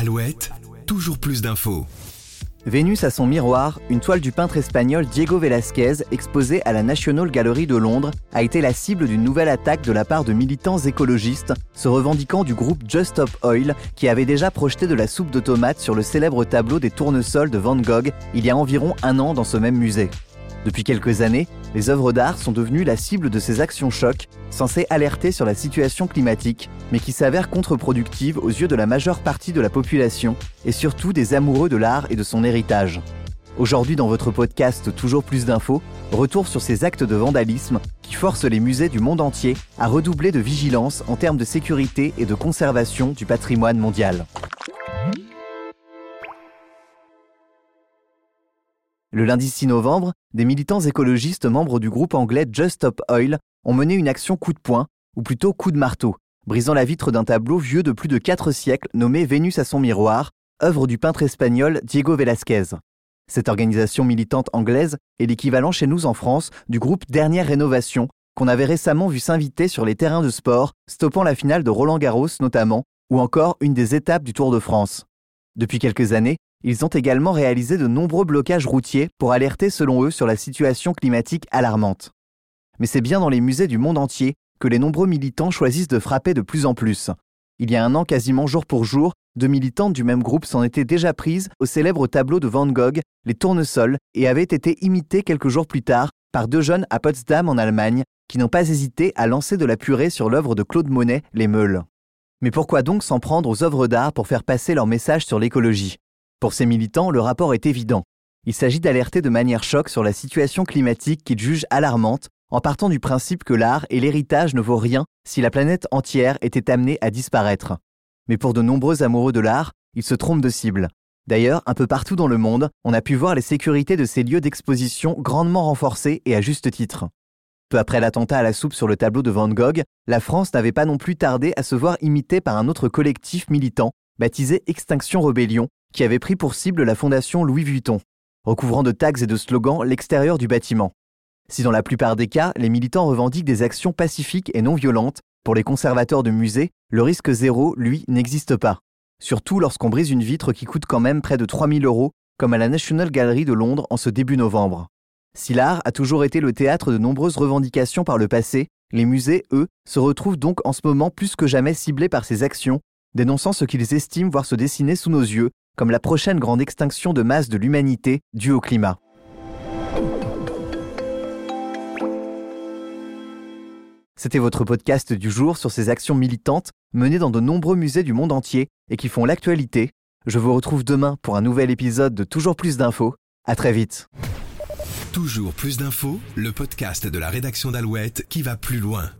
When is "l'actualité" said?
179.24-179.92